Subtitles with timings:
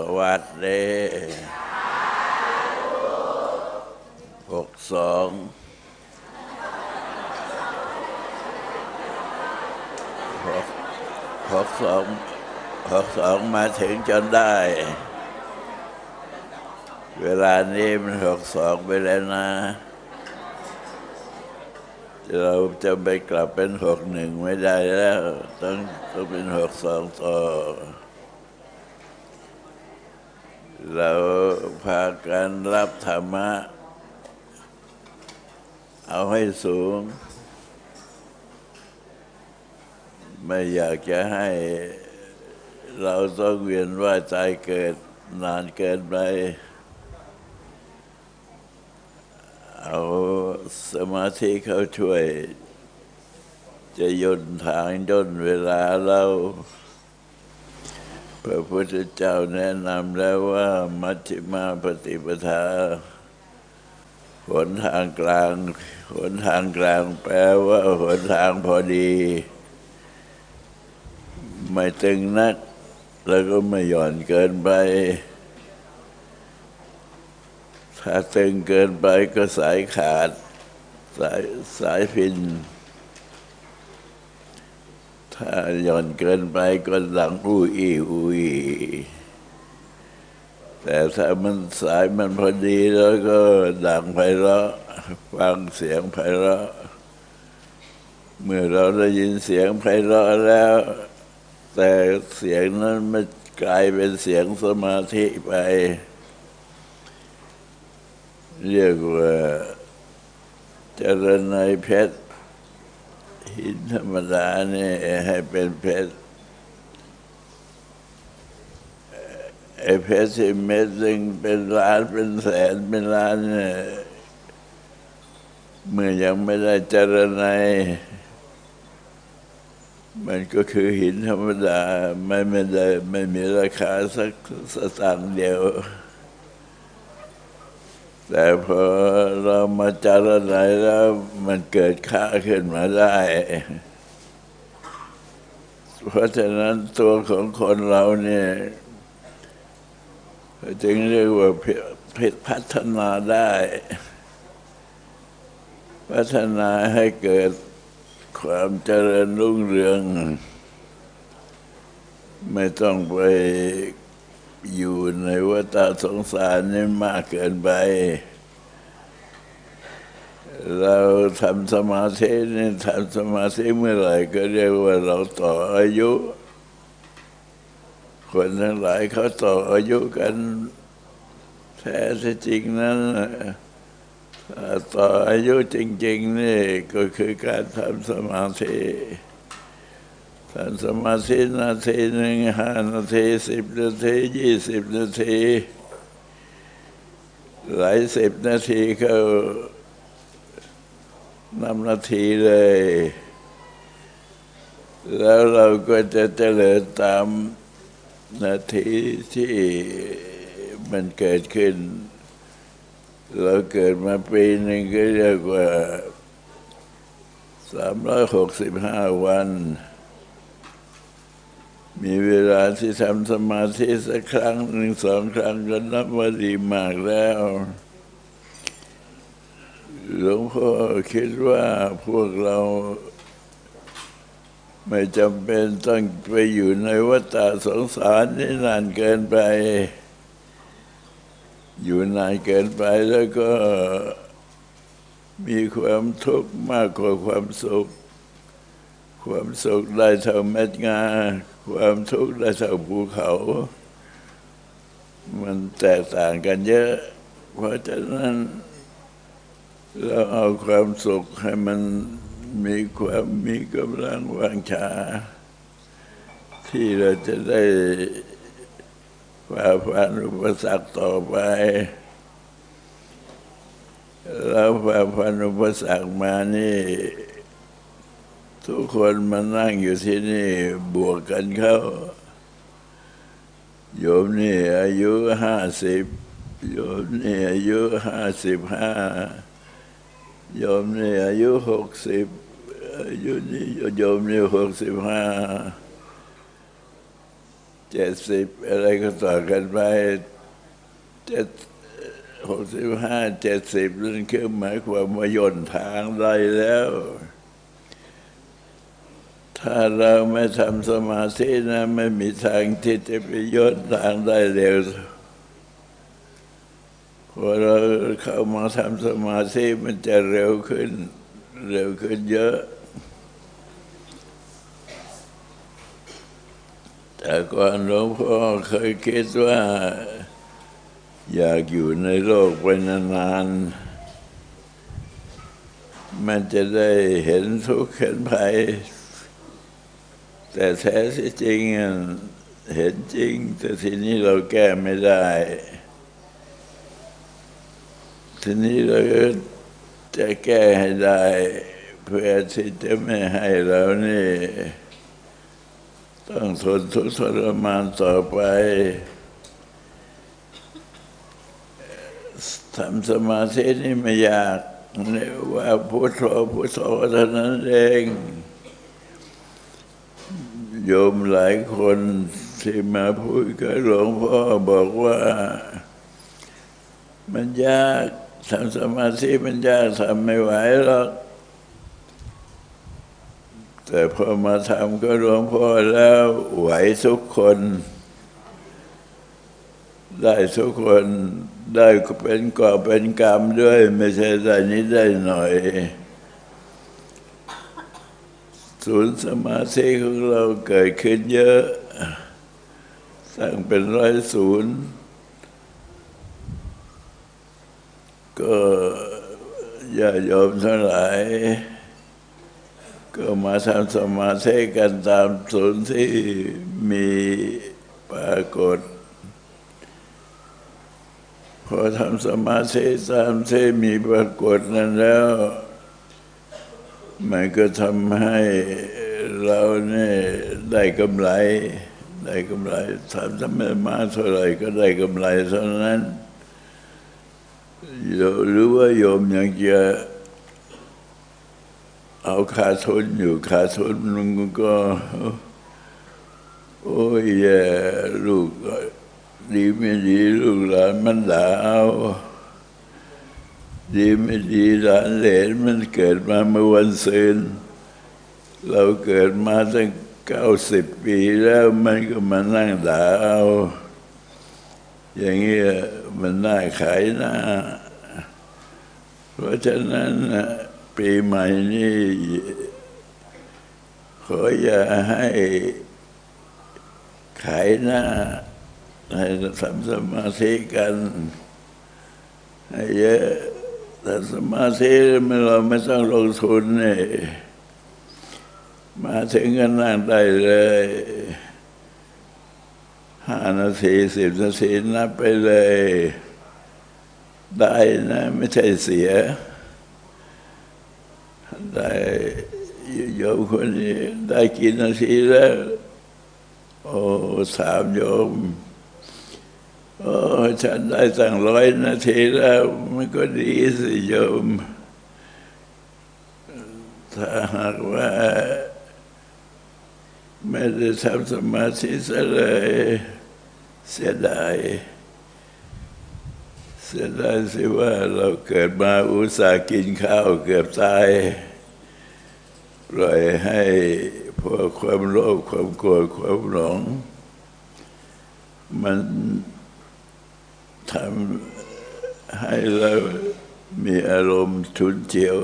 [0.00, 0.84] สวัสดี
[4.52, 5.28] หกสอง
[10.46, 10.66] หก
[11.52, 12.04] หกสอง
[12.92, 14.54] หกสองมาถึงจนได้
[17.22, 19.48] เวลานี้มันหกสองไปแล้วนะ
[22.40, 25.20] เราจะไปกลับเป็นหกหนึ่งไม่ได้แล้ว
[25.60, 25.76] ต้อง
[26.12, 28.03] ต้องเป็นหกสองต่อ
[30.92, 31.12] เรา
[31.84, 33.50] พากันรับธรรมะ
[36.08, 37.00] เอาให้สูง
[40.46, 41.48] ไม่อยากจะให้
[43.02, 44.94] เราต้องเวียนว่ายตายเกิด
[45.42, 46.16] นานเกินไป
[49.82, 49.98] เอา
[50.92, 52.24] สมาธิเขาช่วย
[53.98, 56.22] จะย่นทางย่นเวลาเรา
[58.48, 60.68] พระพุทธเจ้าแนะนำแล้วว่า
[61.02, 62.62] มัชฌิมาปฏิปทา
[64.50, 65.52] หนทางกลาง
[66.14, 69.12] หนทางกลางแปลว่าหนทางพอดี
[71.72, 72.56] ไม่ตึงนัก
[73.28, 74.70] แล้วก็ไม่หย่อนเกินไป
[78.00, 80.30] ถ้าตึงเกินไปก็สายขาด
[81.18, 81.40] สาย
[81.80, 82.36] สายพิน
[85.34, 85.50] ถ้า
[85.84, 88.42] หย่อนเกินไปก็ดังอุ้ยอุ้ย
[90.82, 93.38] แต่ถ้ามันสายมันพอดีแล้วก็
[93.86, 94.68] ดังไพเราะ
[95.34, 96.66] ฟังเสียงไพเราะ
[98.44, 100.74] เมื่อเราได้ยินเสียงไพเราะแล้ว
[101.76, 101.90] แต่
[102.36, 103.22] เสียงนั้นไม่
[103.62, 105.52] กลายเป็นเสียงสมาธิไป
[108.68, 109.34] เรียกว่า
[110.96, 112.14] เจริญในเพชร
[113.58, 114.94] หินธรรมดาเนี่ย
[115.26, 116.12] ให้เป็นเพชร
[119.82, 123.76] ไอ้เพชรสิเม็ดหนึ่งเป็นล้านเป็นแสนเป็นล้านเนี่ย
[125.92, 127.66] เมื่อยังไม่ได้เจรไนย
[130.26, 131.80] มันก็คือหินธรรมดา
[132.26, 134.32] ไม่ไม่ได้ไม่มีราคาสัก
[134.74, 135.60] สตางค์เดียว
[138.30, 138.82] แต่พอ
[139.44, 141.06] เรามาจารณัยแล้ว
[141.46, 143.16] มันเกิดค่าขึ้นมาได้
[146.06, 148.48] เพราะฉะนั้นตัวของคนเราเนี่ย
[150.82, 151.50] จึงเรียกว่า
[152.14, 153.50] เพชรพัฒนาได้
[156.10, 157.50] พัฒนาให้เกิด
[158.40, 160.00] ความเจริญรุ่งเรือง
[162.52, 163.18] ไม่ต้องไป
[164.76, 167.70] อยู่ในวัฏสงสารนี่มากเกินไป
[170.80, 170.98] เรา
[171.40, 176.10] ทำสมาธินี่ทำสมาธิเมื่อไหร่ก็เรียกว่าเราต่ออายุ
[178.32, 180.34] คนทั้งหลายเขาต่ออายุกัน
[181.78, 182.98] แท้ที่จริงนั้น
[184.96, 186.60] ต่ออายุจริง ๆ นี่
[186.94, 188.76] ก็คือการทำสมาธิ
[190.84, 195.38] สมาธินาทีหนึ่งห้านาทีสิบนาทียี่สิบนาที
[197.76, 199.18] หลายสิบนาทีเขา
[201.62, 202.80] นำนาทีเลย
[205.18, 207.26] แล้วเราก็จะเจริญตาม
[208.44, 208.88] นาที
[209.34, 209.54] ที่
[210.90, 211.76] มันเกิดขึ้น
[213.42, 215.66] เราเกิดมาปีหนึ่งก็เรียกว่า
[217.72, 219.48] สามร้อยหกสิบห้าวัน
[222.02, 227.40] มีเวลาที่ทำสมาธิสักครั้งหนึ่งสองครั้งก็นับว่าดีมากแล้ว
[230.18, 230.68] หลวงพ่อ
[231.12, 231.64] คิดว่า
[232.06, 232.58] พวกเรา
[234.88, 239.36] ไม่จำเป็นต้องไปอยู่ในวัฏสงสารนี่นานเกินไป
[241.84, 243.50] อยู่นานเกินไปแล้วก็
[245.46, 247.86] มีความทุกข์มากกว่าความสุข
[249.24, 251.00] ความสุขได้เท่าเม็ดงา
[251.70, 253.30] ความทุกข์ได้เท่าภูเขา
[255.40, 256.92] มันแตกต่างกันเยอะ
[257.54, 258.34] เพราะฉะนั้น
[260.04, 261.80] เราเอาความสุขให้มัน
[262.64, 264.88] มีความมีกำลังวางชา
[266.68, 267.62] ที่เราจะได้
[269.48, 271.36] ฝ่าฟันอุปสรรคต่อไป
[274.48, 276.78] แล้วฝ่าฟันอุปสรรคมานี่
[278.68, 280.50] ทุกคนมานั่งอยู่ที่นี่
[280.94, 281.78] บวกกันเข้า
[283.98, 285.12] โยมนี่อายุ
[285.42, 286.04] ห้าสิบ
[286.72, 288.90] โยมนี่อายุห้าสิบห้า
[290.56, 292.26] โยมนี่อายุหกสิบ
[293.08, 293.66] อายุนี่
[293.96, 295.22] โยมนี่หกสิบห้า
[297.90, 299.78] เจ็ดสิบอะไรก็ต่อกันไป
[301.26, 301.48] เจ็ด
[302.48, 306.90] หกสิบห้าเจ็ดสิบนั่นคือหมายความว่าย่นทางได้แล้ว
[309.66, 314.76] ถ้าเราไม่ทำสมาธินะไม่มีทางที่จะไปย่นทางได้เร็ว
[317.30, 317.76] พอเรา
[318.22, 320.90] เข้ามาทำสมาธิมันจะเร็วขึ้น
[321.70, 322.56] เร็วขึ้นเยอะ
[327.18, 328.36] แต่ก่อนหลวงพ่อ
[328.68, 329.60] เคยคิดว่า
[331.34, 336.90] อยากอยู่ในโลกไปนานๆมันจะได้
[337.24, 338.54] เห็นทุกข์เห็นภัย
[340.54, 341.60] แต่แท้ที่จริง
[342.74, 345.26] เห็นจริง แต่ทีนี้เราแก้ไม่ได้
[348.42, 349.24] ทีนี้เราก็
[350.16, 351.24] จะแก้ให้ได้
[352.04, 354.30] เพื่อที่จะไม่ให้เรานี่
[356.28, 358.38] ต้องทนทุกข์ทรมานต่อไป
[362.76, 364.58] ทำสมาธินี่ไม่ยาก
[365.12, 366.22] เรียกว่าพุทโธ
[366.52, 366.78] พุทโธ
[367.10, 368.04] เท่านั้นเอง
[370.86, 371.98] โยมหลายคน
[372.60, 374.38] ที่มาพูดกับหลวงพ่อ
[374.70, 375.18] บอกว่า
[377.32, 378.04] มันยาก
[378.50, 380.52] ทำสมาธิมันยากทำไม่ไหว
[380.84, 381.08] หรอก
[383.86, 386.22] แต่พอมาทำก็หลวงพ่อแล้ว
[386.60, 386.68] ไหว
[387.04, 387.58] ทุกคน
[390.22, 391.04] ได้ทุกคน
[391.76, 391.88] ได้
[392.22, 395.52] เป็นก่อเป็นกรรมด้วย ไม่ใช่ได้นิดได้หน่อย
[398.84, 401.62] ศูนย์สมาธิของเราเกิดขึ้นเยอะ
[403.34, 404.72] สร้างเป็นร้อยศูนย์
[408.40, 408.56] ก็
[409.94, 411.20] อย่าโยมทั้งหลาย
[413.16, 416.10] ก็มาทำสมาธิกันตามศูนย์ที่
[416.90, 417.08] มี
[418.10, 418.78] ปรากฏ
[421.66, 425.26] พอทำสมาธิตามที่มีปรากฏนั้นแล้ว
[427.30, 428.40] มันก็ทำให้
[429.44, 430.16] เราเนี่ย
[430.72, 431.28] ได้กำไร
[432.24, 432.74] ได้กำไร
[433.12, 436.00] ทำทำไม่มาเท่าไรก็ได้กำไรเท่านั้น
[438.46, 439.80] หรือว่าโยมยังจะ
[442.24, 443.96] เอาขาดทุนอยู่ขาดทุน
[444.38, 444.74] มันก็
[446.84, 447.62] โอ้ยแย่
[448.26, 448.48] ลูก
[449.54, 451.80] ดีไม่ดีลูกหลานมันด่าเอา
[453.92, 457.36] ดีไม่ดีหลานเหลนมันเกิดมาเมื่อวันซืน
[458.70, 459.88] เราเกิดมาตั้ง
[460.26, 463.40] เก้าสิบปีแล้วมันก็มานั่งด่าเอา
[465.18, 465.68] อย่างเงี้ย
[466.20, 467.34] มันน่าขายหน้า
[469.32, 470.12] เพราะฉะนั้น
[470.96, 471.96] ปีใหม่นี้
[474.24, 475.26] ขออย่าให้
[477.44, 478.02] ขายหน้า
[479.16, 479.26] ให้
[479.60, 480.94] ทำสมาธิกัน
[482.70, 483.26] ให้เยอะ
[484.06, 484.94] แต่สมาธิ
[485.28, 487.00] มันเราไม่ต้องลงทุนเนี่ย
[489.02, 490.50] มาถึงก็นั่งได้เล
[490.82, 490.84] ย
[493.28, 495.80] ห้านาทีสิบนาทีนับไปเลย
[497.58, 497.76] ได้
[498.10, 499.10] นะไม่ใช่เสีย
[501.74, 501.90] ได้
[503.16, 503.98] โยมคนนี้
[504.28, 505.54] ได้กี่นาทีแล้ว
[506.84, 507.00] โอ้
[507.56, 508.30] สามโยม
[510.00, 510.16] โอ้
[510.62, 512.62] ฉันได้ตั้งร้อยนาทีแล้ว
[512.94, 514.46] มันก็ดีสิโยม
[517.14, 518.10] ถ้าหากว่า
[520.48, 522.70] ไม่ได้ทำสมาธิซะเลย
[523.90, 524.56] เสียดาย
[526.84, 531.08] เสียดายสิว่าเราเกิดมาอุตส่าห์กินข้าวเกือบตาย
[532.90, 533.62] ปล่อยให้
[534.40, 536.78] พวกความโลภความโกรธความหลง
[538.82, 538.98] มัน
[540.94, 542.92] ทำให้เรา
[543.84, 545.38] มีอารมณ์ฉุนเฉียว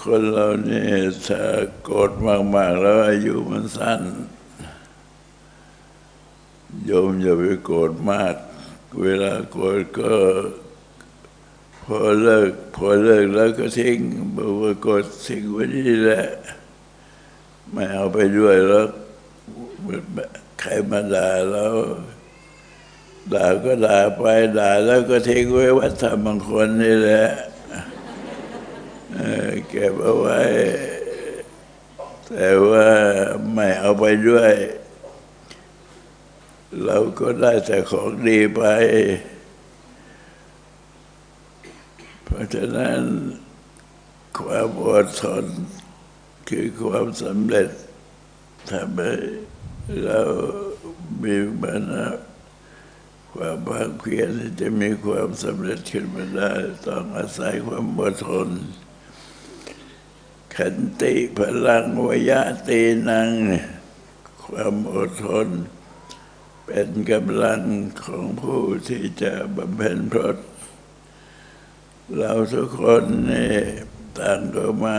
[0.00, 0.92] คนเราเนี่ย
[1.26, 1.44] ถ้า
[1.82, 2.10] โกรธ
[2.54, 4.02] มาก ๆ แล้วอายุมันสั้น
[6.84, 8.34] โยมอย่าไปโกรธมาก
[9.02, 10.12] เวลาโกรธก็
[11.82, 13.98] พอเลิกพอเลิกแล้วก็ทิ้ง
[14.36, 16.24] บอกว่าโกรธทิ้งไว้นี่แหละ
[17.72, 18.86] ไม่เอาไปด้วยแล้ว
[20.60, 21.74] ใครมาด่าแล้ว
[23.32, 24.24] ด่าก็ด่าไป
[24.58, 27.26] ด่าแล้วก็ทิ้งไว้วัดธรรมบางคนนี่แหละ
[29.68, 30.40] เก็บเอาไว้
[32.26, 32.88] แต่ว่า
[33.52, 34.52] ไม่เอาไปด้วย
[36.84, 38.62] เราก็ได้แต่ของดีไป
[42.24, 43.00] เพราะฉะนั้น
[44.38, 45.44] ความอดทน
[46.48, 47.70] คือความสำเร็จ
[48.70, 49.12] ทำให้
[50.04, 50.20] เรา
[51.22, 51.82] มีมัน
[53.34, 56.52] ความภาคเพียรที่จะมีความสำเร็จขึ้นมาได้
[56.86, 58.48] ต้องอาศัยความอดทน
[60.56, 63.30] ขันติพลังวยะตีนัง
[64.44, 65.48] ความอดทน
[66.64, 67.62] เป็นกำลัง
[68.04, 70.36] ของผู้ที่จะบำเพ็ญพรต
[72.16, 73.58] เราทุกคนนี่
[74.18, 74.98] ต่างก็มา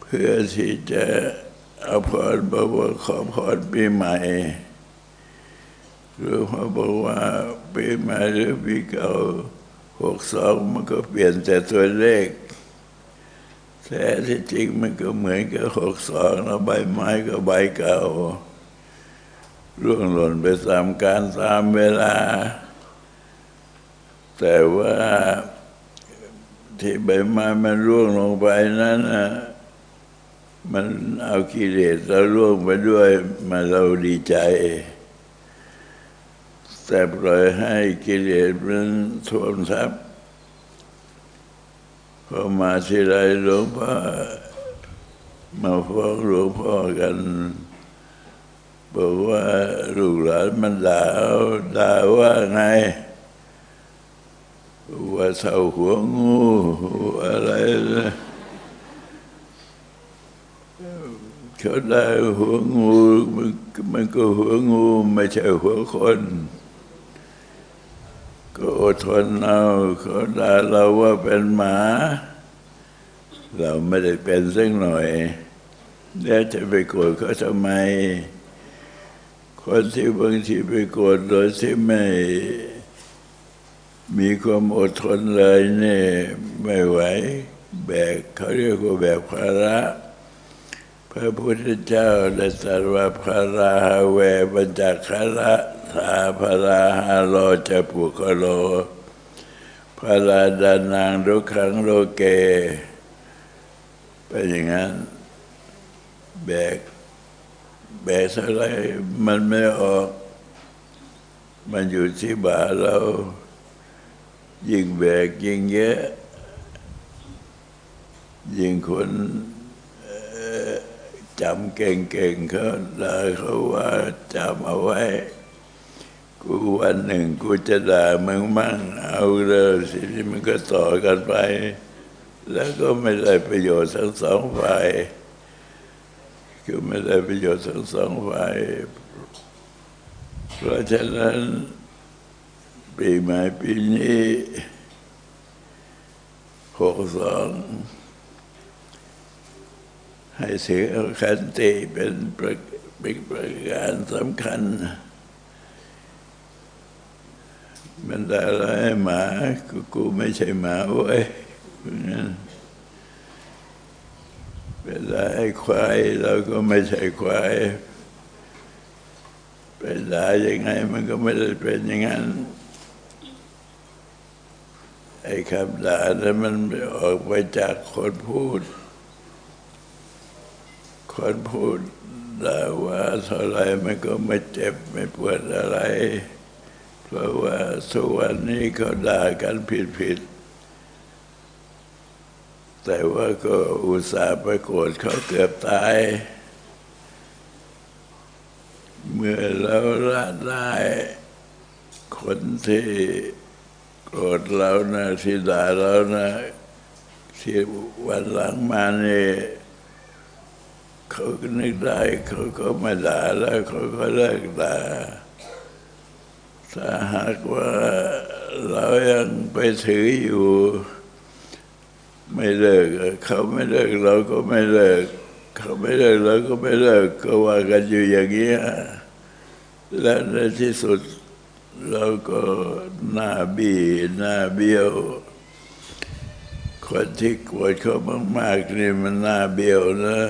[0.00, 1.06] เพื่อที่จะ
[1.82, 4.16] เอาพรบว่าขอพรปีใหม่
[6.22, 7.18] หรือเขาบอกว่า
[7.74, 9.10] ปีใหม่หรือปีเก่า
[10.02, 12.26] หกสองมันก็เปลี่ยนแต่ตัวเลข
[13.84, 17.98] แท้ที่จริงมันก็เหมือนกับหกสองแล้วใบไม้ก็ใบเก่า
[19.82, 22.14] ร่วงหล่นไปตามการตามเวลา
[24.38, 24.94] แต่ว่า
[26.80, 28.46] ที่ใบไม้มันร่วงลงไป
[28.82, 29.28] นั้นนะ
[30.72, 30.86] มัน
[31.24, 33.08] เอากิเลสเราร่วงไปด้วย
[33.48, 34.36] มาเราดีใจ
[36.86, 37.74] แต่ปล่อยให้
[38.04, 38.88] กิเลสมัน
[39.28, 39.90] ท่วมทับ
[42.26, 43.94] พอมาทีไรหลวงพ่อ
[45.60, 47.16] มาฟ้องหลวงพ่อกัน
[48.94, 49.44] บอกว่า
[49.96, 51.32] ลูกหลานมันด่าเอา
[51.76, 52.60] ด่าว่าไง
[55.14, 56.36] ว่าเท่าหัวงู
[57.24, 57.50] อะไร
[57.92, 58.08] นะ
[61.58, 62.04] เขาได้
[62.38, 62.92] หัวงู
[63.34, 63.50] มัน
[63.92, 64.84] มันก็หัวงู
[65.14, 66.20] ไม่ใช่หัวคน
[68.56, 69.62] ก็อดทนเอา
[70.00, 71.76] เขาด่าเราว่าเป็นหมา
[73.58, 75.08] เราไม่ได้เป็นสักหน่อย
[76.22, 77.68] แล้วจะไปโกรธเขาทำไม
[79.62, 82.04] คนที่บางทีไปโกรธโดยที่ไม่
[84.18, 86.06] มีความอดทนเลยเนี่ย
[86.62, 86.98] ไม่ไหว
[87.86, 89.78] แบกเขาเรียกว่าแบกภาระ
[91.10, 94.20] พระพุทธเจ้าได้ตรัสว่าภาราหาแว
[94.54, 95.54] บัญจคาระ
[95.94, 97.36] สาภาราหาโล
[97.68, 98.44] จะปุคโล
[99.98, 102.22] ภาราดานางรุขังโลเก
[104.26, 104.92] เป็นอย่างนั้น
[106.44, 106.78] แบก
[108.04, 108.62] แบกเท่าไร
[109.26, 110.08] มันไม่ออก
[111.70, 112.96] มันอยู่ที่บ่าเรา
[114.70, 116.00] ยิ่งแบกยิ่งเยอะ
[118.58, 119.10] ยิ่งคน
[121.40, 122.66] จำเก่งๆเขา
[123.00, 123.88] ด่าเขาว่า
[124.34, 125.02] จำเอาไว้
[126.42, 131.34] กูวันหนึ่งกูจะด่ามึงมั่งเอาเลยสิที่มันก็ต่อกันไป
[132.52, 134.88] แล้วก็ไม่ได้ประโยชน์ทั้งสองฝ่าย
[136.66, 138.56] ก็ไม่ได้ประโยชน์ทั้งสองฝ่าย
[140.56, 141.38] เพราะฉะนั้น
[142.96, 144.22] ปีใหม่ปีนี้
[146.78, 147.48] หกสอง
[150.36, 152.54] ให้เสียงขันติเป็นประ
[153.28, 154.60] ประการสำคัญ
[158.08, 159.22] มันได้อะไรให้หมา
[159.68, 161.20] กูกูไม่ใช่หมาเว้ย
[164.82, 167.54] เป็นได้ให้ควายเราก็ไม่ใช่ควาย
[169.78, 172.24] เป็นได้ยังไงมันก็ไม่ได้เป็นอย่างนั้น
[175.24, 176.54] ไอ้คำด่านั้นมัน
[176.98, 178.60] ออกไปจากคนพูด
[181.14, 181.78] คนพูด
[182.44, 185.78] ด่าว่าเท่าไรมันก็ไม่เจ็บไม่ปวดอะไร
[187.14, 187.58] เพราะว่า
[187.90, 195.96] สุวรรค์นี้เขาด่ากันผิดผิดๆ แต่ว่าก็อุตส่าห์ไปโกรธเขาเกือบตาย
[199.14, 199.78] เมื่อเรา
[200.12, 200.70] ละได้
[202.18, 202.86] คนที่
[204.06, 206.28] โกรธเรานะที่ด่าเรานะ
[207.40, 207.58] ที่
[208.06, 209.32] วันหลังมาเนี่ย
[211.10, 211.26] เขา
[211.58, 214.76] นึกได้เขาก็ไม่ด่าแล้วเขาก็เลิกด่า
[216.74, 217.70] ถ้าหากว่า
[218.70, 220.48] เรายังไปถืออยู่
[222.34, 222.86] ไม่เลิก
[223.24, 225.04] เขาไม่เลิกเราก็ไม่เลิก
[225.56, 228.60] เขาไม่เลิกเราก็ไม่เลิก ก็ว่ากันอยู่อย่างเงี้ย
[230.00, 231.00] และในที่สุด
[231.90, 232.40] เราก็
[233.12, 233.74] หน้าบี
[234.16, 234.90] หน้าเบี้ยว
[236.86, 237.96] คนที่กวดเขา
[238.38, 240.20] มากๆนี่มันหน้าเบี้ยวนะ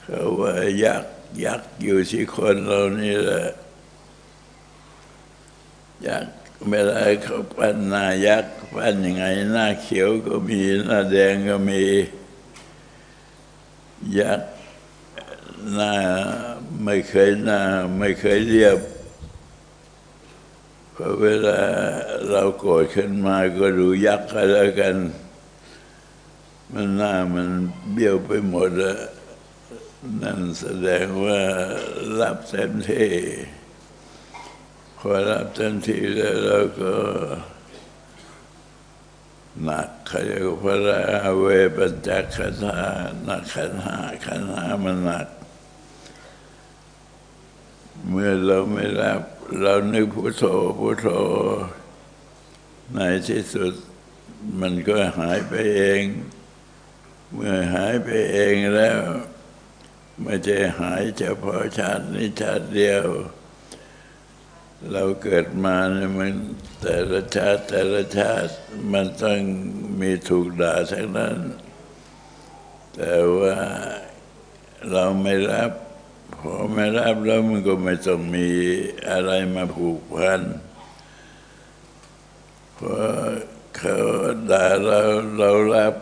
[0.00, 0.52] เขาว่า
[0.84, 1.04] ยัก
[1.44, 3.46] ยักอยู่ที่คนเรานี่แหละ
[6.08, 6.34] ยักษ์
[6.68, 11.82] ไม่ได้เขาปั้นหน้ายักษ์ปั้นยังไงหน้าเขียวก็มีหน้าแดงก็มี
[14.18, 14.52] ยักษ์
[15.72, 15.94] หน้า
[16.84, 17.60] ไม่เคยหน้า
[17.98, 18.78] ไม่เคยเรียบ
[20.94, 21.60] พอเวลา
[22.30, 24.96] เราโกรธขึ้นมาก็ดูยักษ์กันแล้วกัน
[26.72, 27.48] มันหน้ามัน
[27.92, 28.70] เบี้ยวไปหมด
[30.22, 31.40] นั่นแสดงว่า
[32.20, 33.10] รับเต็มที่
[35.06, 36.94] พอรับเต็มที่แล้วเราก็
[39.62, 41.46] หนักขาเรียกว่าพระเว
[41.76, 42.78] ปัญจขันธา
[43.24, 45.26] หนักขันหาขันหามันหนัก
[48.08, 49.22] เมื่อเราไม่รับ
[49.60, 50.44] เรานึกพุทโธ
[50.78, 51.08] พุทโธ
[52.92, 53.74] ในที่สุด
[54.60, 56.02] มันก็หายไปเอง
[57.32, 59.00] เมื่อหายไปเองแล้ว
[60.22, 63.06] ไม่ใช่หายเฉพาะชาตินี้ชาติเดียว
[64.92, 66.32] เราเกิดมาเนี่ยมัน
[66.80, 68.52] แต่ละชาติแต่ละชาติ
[68.92, 69.38] มันต้อง
[70.00, 71.38] มีถูกด่าทั้งนั้น
[72.94, 73.56] แต่ว่า
[74.92, 75.72] เราไม่รับ
[76.34, 78.48] พอไม่รับแล้วมันก็ไม่ต้องมี
[79.10, 80.40] อะไรมาผูกพัน
[82.74, 83.12] เพราะ
[83.76, 83.96] เขา
[84.50, 85.00] ด่าเรา
[85.38, 85.94] เรารับ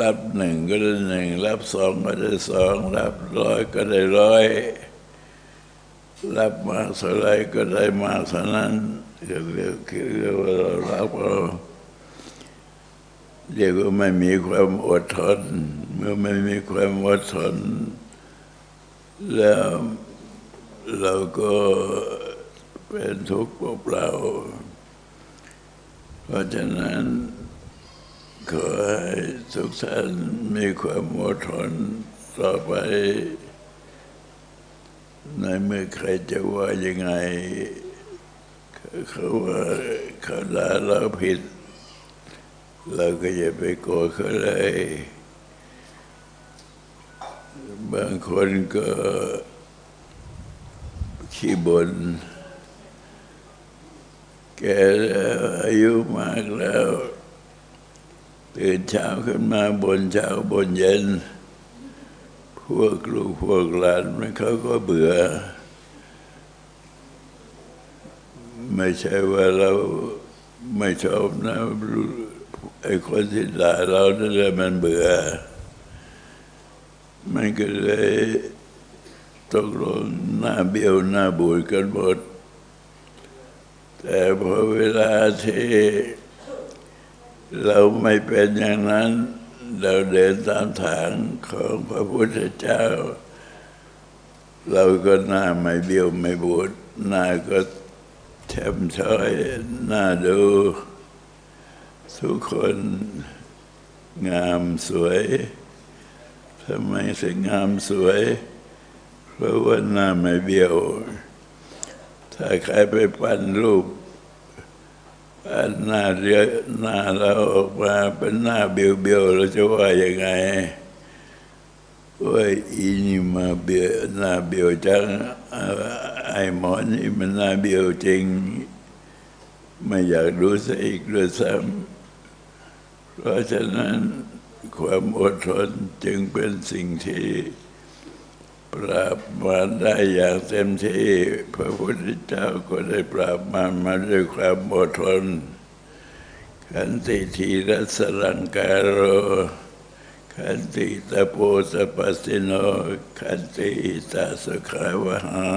[0.00, 4.44] รับหนึ่งก็ได้หนึ่งรับสองก็ได้สองรับร้อยก็ได้ร้อย
[6.36, 8.72] รับมากเท่าไรก็ได้มากเท่านั้น
[9.30, 9.76] ก็เรียก
[10.16, 11.36] เรียกว่าเรารับเรา
[13.54, 15.40] เรียกว่าไม่มีความอดทน
[15.96, 17.56] เมื่อไม่มีความอดทน
[19.36, 19.68] แล้ว
[21.00, 21.54] เราก็
[22.88, 24.08] เป็นทุกข์เปล่า
[26.24, 27.04] เพราะฉะนั้น
[28.50, 29.02] ขอให้
[29.54, 30.08] ทุกท่าน
[30.56, 31.70] มีความอดทน
[32.38, 32.72] ต่อไป
[35.36, 37.10] ในเมื่อใครจะว่ายังไง
[39.08, 39.60] เขาว่า
[40.22, 41.40] เขาด่าเราผิด
[42.94, 44.76] เราก็อย่าไปโกรธเขาเลย
[47.92, 48.88] บางคนก็
[51.34, 51.90] ขี้บน่น
[54.58, 56.86] แก่แล้วอายุมากแล้ว
[58.56, 61.04] ตื่นเช้าขึ้นมาบนเช้าบนเย็น
[62.68, 65.12] พวกลูกพวกหลานมันเขาก็เบื่อ
[68.76, 69.70] ไม่ใช่ว่าเรา
[70.78, 71.56] ไม่ชอบนะ
[72.82, 75.06] ไอ้คนที่ด่าเรานั่นแหละมันเบื่อ
[77.34, 78.14] มันก็เลย
[79.52, 80.02] ตกลง
[80.38, 82.18] หน้าเบี้ยวหน้าบูดกันหมด
[84.00, 85.12] แต่พอเวลา
[85.44, 85.66] ที่
[87.64, 89.10] เราไม่เป็นอย่างนั้น
[89.80, 91.10] เราเดินตามทาง
[91.48, 92.84] ของพระพุทธเจ้า
[94.72, 96.70] เราก็หน้าไม่เบี้ยวไม่บูด
[97.06, 97.58] หน้าก็
[98.48, 99.30] แช่มช้อย
[99.86, 100.40] หน้าดู
[102.18, 102.76] ทุกคน
[104.28, 105.22] งามสวย
[106.62, 108.20] ทำไมถึงงามสวย
[109.32, 110.74] เพราะว่าหน้าไม่เบี้ยว
[112.34, 113.86] ถ้าใครไปปั้นรูป
[115.84, 116.40] หน้าเรีย
[116.80, 120.28] หน้าเราออกมาเป็นหน้าเบี้ยวเบี้ยวเราจะว่ายังไง
[122.24, 125.04] ว่าอีนี่มาเบี้ยวหน้าเบี้ยวจัง
[126.30, 128.24] ไอ้หมอนี่มันหน้าเบี้ยวจริง
[129.86, 133.96] ไม่อยากรู้ซะอีกด้วยซ้ำเพราะฉะนั้น
[134.76, 135.68] ความอดทน
[136.04, 137.26] จึงเป็นสิ่งที่
[138.74, 141.06] ปราบมาได้อย่างเต็มที่
[141.54, 145.24] พระพุทธเจ้าก็ได้ปราบมามาด้วยความอดทน
[146.72, 149.00] ขันติทีรัสรังการโร
[150.34, 151.36] ขันติตะโพ
[151.72, 152.52] สปัสสิโน
[153.20, 153.70] ขันติ
[154.12, 155.48] ตาสุขาวหา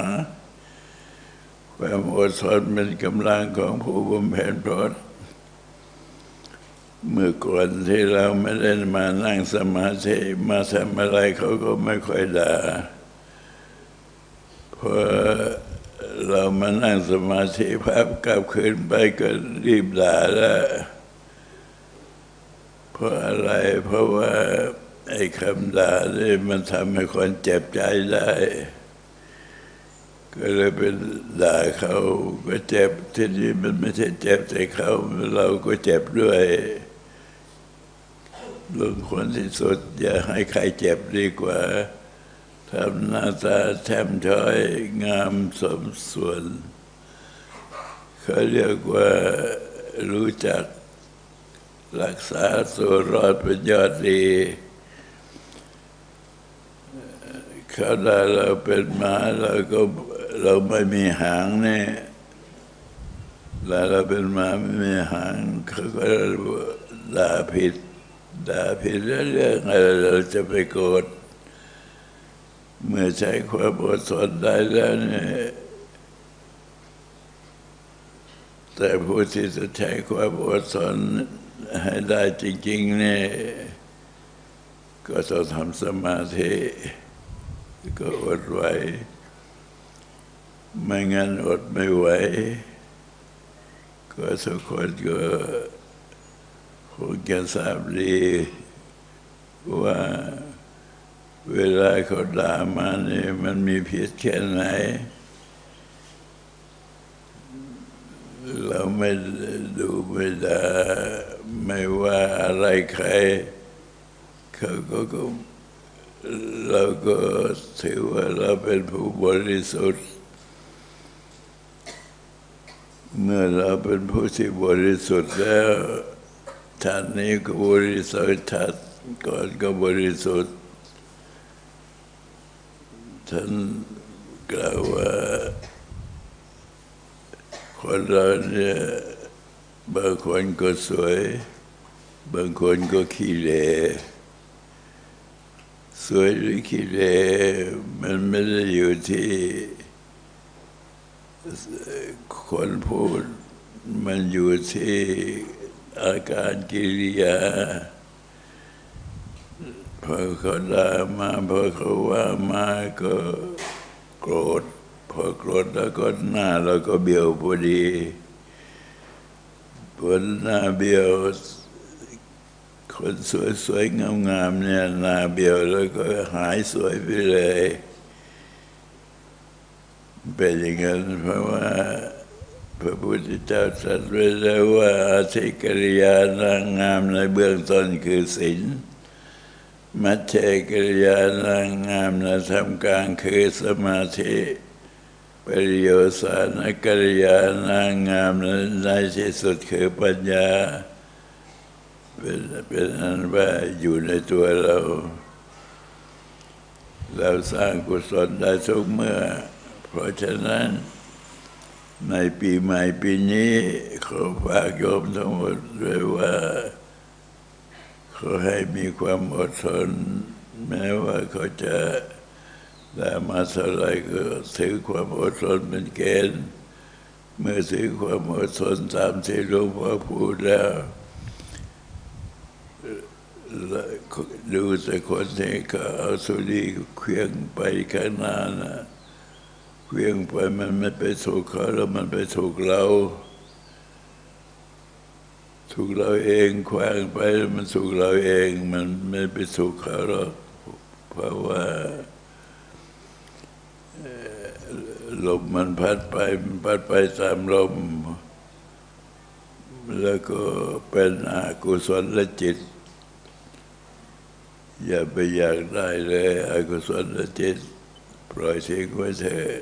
[1.76, 4.93] ความอดทนเป็นกำลังของผู้บำเพ็ญพรต
[7.10, 10.17] เมื่อก่อนที่เราไม่ได้มานั่งสมาธิ
[10.50, 12.54] มาทำอะไรเขาก็ไม่ค่อยด่า
[14.82, 14.98] พอ
[16.30, 19.30] เรามานั่งสมาธิพับกลับคืนไปก็
[19.65, 20.63] รีบด่าแล้ว
[22.91, 23.52] เพราะอะไร
[23.86, 24.32] เพราะว่า
[25.10, 28.32] ไอ้คำด่านี่มันทำให้คนเจ็บใจได้
[30.36, 30.96] ก็เลยเป็น
[31.41, 31.96] ด่าเขา
[32.48, 34.91] ก็เจ็บที่นี่มันไม่ใช่เจ็บแต่เขา
[35.36, 36.44] เราก็เจ็บด้วย
[38.80, 41.60] ลงคนที่สุดอย่าให้ใครเจ็บดีกว่า
[42.75, 44.57] ทำหน้าตาแช่มช้อย
[45.03, 46.43] งามสมส่วน
[48.21, 49.10] เขาเรียกว่า
[50.12, 50.63] รู้จัก
[52.01, 54.25] รักษาตัวรอดเป็นยอดดี
[57.71, 59.81] เขาได้เราเป็นหมาเราก็
[60.41, 61.88] เราไม่มีหางเนี่ย
[63.67, 65.36] แล้วเราเป็นหมาไม่มีหาง
[65.67, 66.05] เขาก็
[67.17, 67.73] ด่าผิด
[68.49, 71.05] ด่าผิดเรื่องอะไรเราจะไปโกรธ
[72.88, 75.52] เมื่อใช้ความอดทนได้แล้วเนี่ย
[78.76, 80.98] แต่ผู้ที่จะใช้ความอดทน
[81.84, 83.26] ให้ได้จริง ๆ เนี่ย
[85.08, 86.54] ก็ต้องทำสมาธิ
[88.00, 88.72] ก็อดไว้
[90.84, 92.06] ไม่งั้นอดไม่ไหว
[94.13, 95.20] ก็ทุกคนก็
[96.91, 98.15] คงจะทราบดี
[99.82, 99.98] ว่า
[101.49, 104.62] เวลาเขาด่ามานี่มันมีพิษแค่ไหน
[108.67, 109.12] เราไม่
[109.80, 110.62] ดูไม่ด่า
[111.65, 113.06] ไม่ว่าอะไรใคร
[114.56, 115.23] เขาก็ก็
[116.69, 117.17] เราก็
[117.82, 120.06] ถือว่าเราเป็นผู้บริสุทธิ์
[123.21, 125.71] เมื่อเราเป็นผู้ที่บริสุทธิ์แล้ว
[126.84, 128.73] ท่านนี้ก็บริสุทธิ์ท่าน
[129.25, 130.56] ก่อนก็บริสุทธิ์
[133.36, 133.54] ท่าน
[134.52, 135.12] กล่าวว่า
[137.80, 138.78] คนเราเนี่ย
[139.96, 141.20] บางคนก็สวย
[142.34, 143.67] บางคนก็ขี้เหร่
[146.06, 147.17] สวยหรือขี้เหร่
[148.02, 149.32] มันไม่ได้อยู่ที่
[152.50, 153.24] คนพูด
[154.06, 155.00] มันอยู่ที่
[156.04, 157.38] อาการกิริยา
[160.04, 162.68] พอเขาด่ามาพอเขาว่ามา
[163.02, 163.16] ก็
[164.22, 164.64] โกรธ
[165.12, 167.84] พอโกรธแล้วก็หน้าเราก็เบี้ยวพอดี
[169.98, 170.12] พอ
[170.42, 171.10] หน้าเบี้ยว
[172.94, 173.16] คน
[173.66, 176.04] สวยๆงามๆเนี่ยหน้าเบี้ยวแล้วก็
[176.36, 177.64] หายสวยไปเลย
[180.36, 181.68] เป็นอย่างนั้นเพราะว่า
[182.80, 188.62] พระพุทธเจ้าตรัสไว้แล้วว่าอาทิกริยานางงามในเบื้องต้นคือศีล
[189.99, 190.34] มัชเช
[190.71, 194.38] กริยานางงามในทำกลางคือสมาธิ
[195.45, 195.89] ปริโย
[196.21, 197.38] สานกริยา
[197.69, 198.34] นางงาม
[198.84, 200.49] ในที่สุดคือปัญญา
[202.17, 203.49] เป็นเป็นอันว่า
[203.80, 204.77] อยู่ในตัวเรา
[207.17, 209.19] เราสร้างกุศลได้ทุกเมื่อ
[209.88, 210.69] เพราะฉะนั้น
[212.10, 213.54] ในปีใหม่ปีนี้
[214.06, 216.34] ขอฝากโยมทั้งหมดด้วยว่า
[218.23, 219.89] ขอให้มีความอดทน
[220.67, 221.77] แม้ว่าเขาจะ
[222.97, 224.21] ได้มาเท่าไรก็
[224.57, 226.43] ถือความอดทนเป็นเกณฑ์
[227.39, 230.71] เมื่อถือความอดทนตามที่หลวงพ่อพูดแล้ว
[234.53, 236.62] ดูแต่คนที่ก็เอาสุรี
[236.97, 237.60] เคลื่องไป
[237.93, 238.75] ข้างหน้านะ
[239.86, 242.84] เคลื่องไปมันไม่ไปถูกเขาแล้วมันไปถูกเรา
[245.71, 247.19] ถูกเราเองคว้างไป
[247.55, 250.31] มันถูกเราเอง มันไม่ไปถูกเขาหรอก
[251.10, 251.63] เพราะว่า
[255.25, 257.73] ลมมันพัดไปมันพัดไปตามลม
[260.01, 260.41] แล้วก็
[260.89, 262.57] เป็นอากุศลและจิต
[264.86, 267.57] อย่าไปอยากได้เลยอกุศลและจิต
[268.31, 269.53] ปล่อยทิ้งไว้เถอะ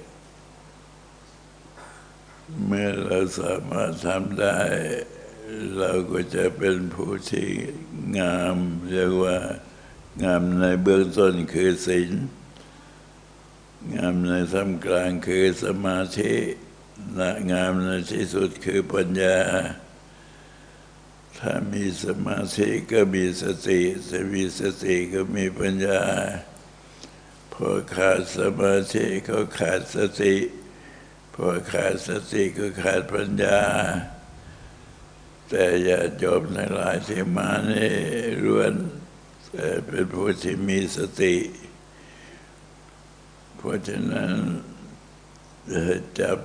[2.65, 4.57] เมื่อเราสามารถทำได้
[5.77, 7.49] เราก็จะเป็นผู้ที่
[8.17, 8.55] งาม
[8.89, 9.38] เรียกว่า
[10.23, 12.12] งามในเบื้องต้นคือศีล
[13.93, 16.33] งามในท่ามกลางคือสมาธิ
[17.51, 19.38] งามในที่สุดคือปัญญา
[21.39, 26.01] ถ้ามีสมาธิก็มีสติถ้ามีสติก็มีปัญญา
[27.53, 30.35] พอขาดสมาธิก็ขาดสติ
[31.33, 33.59] พอขาดสติก็ขาดปัญญา
[35.49, 37.91] แต่อย่าจบในหลายที่มานี่
[38.43, 38.73] ล้วน
[39.88, 41.35] เป็นผู้ที่มีสติ
[43.55, 44.31] เพราะฉะนั้น
[46.19, 46.38] จับ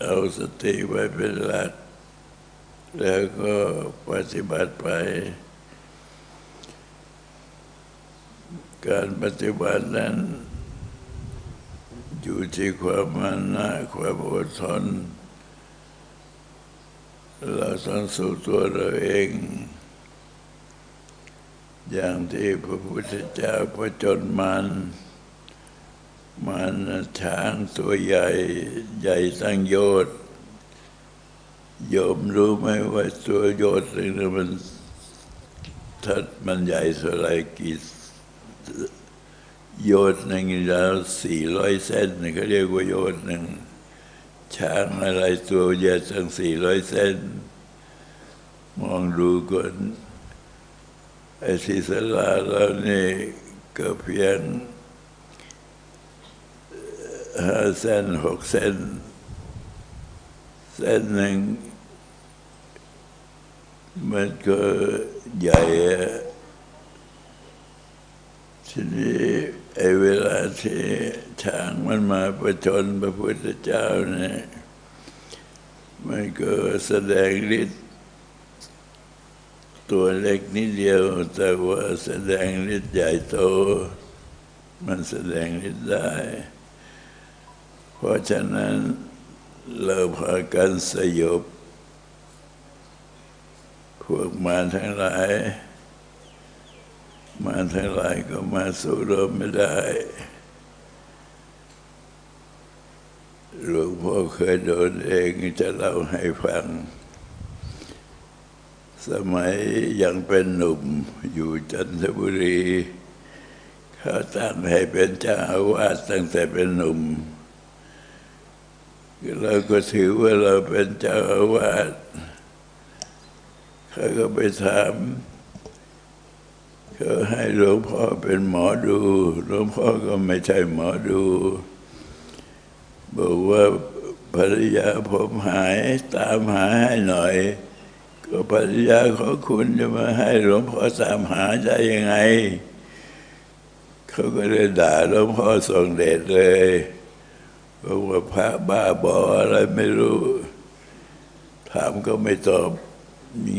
[0.00, 1.70] เอาสติไว้เป็นหลัก
[3.00, 3.54] แล้วก็
[4.08, 4.88] ปฏิบัติไป
[8.88, 10.14] การปฏิบัตินั้น
[12.22, 14.82] อยู่ที่ความมันนะความอดทน
[17.44, 19.30] เราต้องสู้ตัวเราเอง
[21.92, 24.66] อย่างที่พระพุทธเจ้าพระจนมัน
[26.46, 26.74] มัน
[27.20, 28.28] ช้างตัวใหญ่
[29.00, 30.16] ใหญ่ตั้งโยชน์
[31.90, 34.48] โยมรู้ไหมว่าตัวโยชน์นึงมัน
[36.04, 37.76] ถ้ามันใหญ่เท่าไรกี่
[39.86, 43.42] โยชน์หนึ่งยาวสี่ร้อยเซนเขาเรียกว่าโยชน์หนึ่ง
[44.54, 47.16] ช้างอะไรตัวใหญ่ตั้งสี่ร้อยเซน
[48.80, 49.74] มองดูก่อน
[51.40, 53.06] ไอ้ที่สลาเรานี่
[53.78, 54.40] ก็เพียง
[57.44, 58.76] ห้าเซนหกเซน
[60.74, 61.38] เส้นหนึ่ง
[64.10, 64.60] มันก็
[65.40, 65.60] ใหญ่
[68.68, 69.24] ทีนี้
[69.76, 70.82] ไอ้เวลาที่
[71.42, 74.38] ช้างมันมาประชนพระพุทธเจ้าเนี่ย
[76.06, 76.52] มันก็
[76.86, 77.82] แสดงฤทธิ์
[79.90, 81.02] ตัวเล็กนิดเดียว
[81.34, 83.36] แต่ว่าแสดงฤทธิ์ใหญ่โต
[84.86, 86.10] มันแสดงฤทธิ์ได้
[87.94, 88.74] เพราะฉะนั้น
[89.84, 91.42] เราพากันสยบ
[94.02, 95.30] พวกมารทั้งหลาย
[97.44, 99.76] มารทั้งหลายก็มาสู้รบไม่ได้
[103.64, 106.66] หลวงพ่อเคยโดนเองจะเล่าให้ฟัง
[109.08, 109.54] สมัย
[110.02, 110.82] ยังเป็นหนุ่ม
[111.34, 112.60] อยู่จันทบุรี
[113.98, 117.00] เขาตั้งให้เป็นเจ้าอาวาสตั้งแต่เป็นหนุ่ม
[119.42, 121.90] เราก็ถือว่าเราเป็นเจ้าอาวาส
[123.90, 124.92] เขาก็ไปถาม
[126.94, 128.98] เขาให้หลวงพ่อเป็นหมอดู
[129.46, 131.22] หลวงพ่อก็ไม่ใช่หมอดู
[133.18, 133.62] บอกว่า
[134.34, 135.76] ภรรยาผมหาย
[136.14, 137.36] ตามหาให้หน่อย
[138.24, 142.14] ก็ภรรยาของคุณจะมาให้หลวงพ่อตามหาได้ยังไง
[144.08, 146.68] เขาก็เลยด่าหลวงพ่อทรงเดชเลย
[147.82, 150.20] บอกว่าพระบ้าบออะไรไม่รู้
[151.70, 152.70] ถามก็ไม่ตอบ
[153.44, 153.58] มี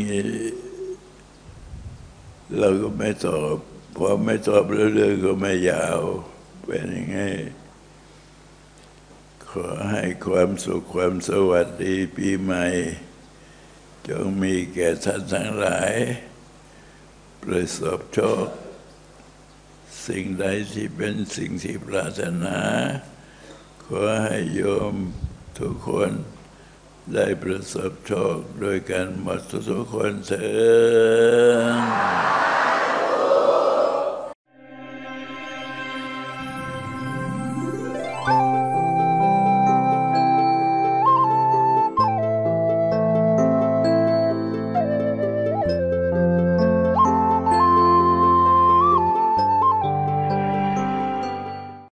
[2.57, 3.55] เราก็ไม่ตอบ
[3.95, 5.99] พอไม่ตอบเรื่องก็ไม่ยาว
[6.65, 7.19] เป็นยังไง
[9.57, 12.65] ขอให้ความสุขความสวัสดีปีใหม่
[14.07, 15.93] จงมีแก่ท่านทั้งหลาย
[17.43, 18.47] ประสบโชค
[20.05, 22.59] สิ่งใดที่เป็นสิ่งที่ปรารถนา
[23.83, 24.61] ขอให้โย
[24.93, 24.95] ม
[25.59, 26.11] ทุกคน
[27.13, 30.49] ได้ประสบโชคโดยการหมดทุกคนเถิ
[32.55, 32.56] ด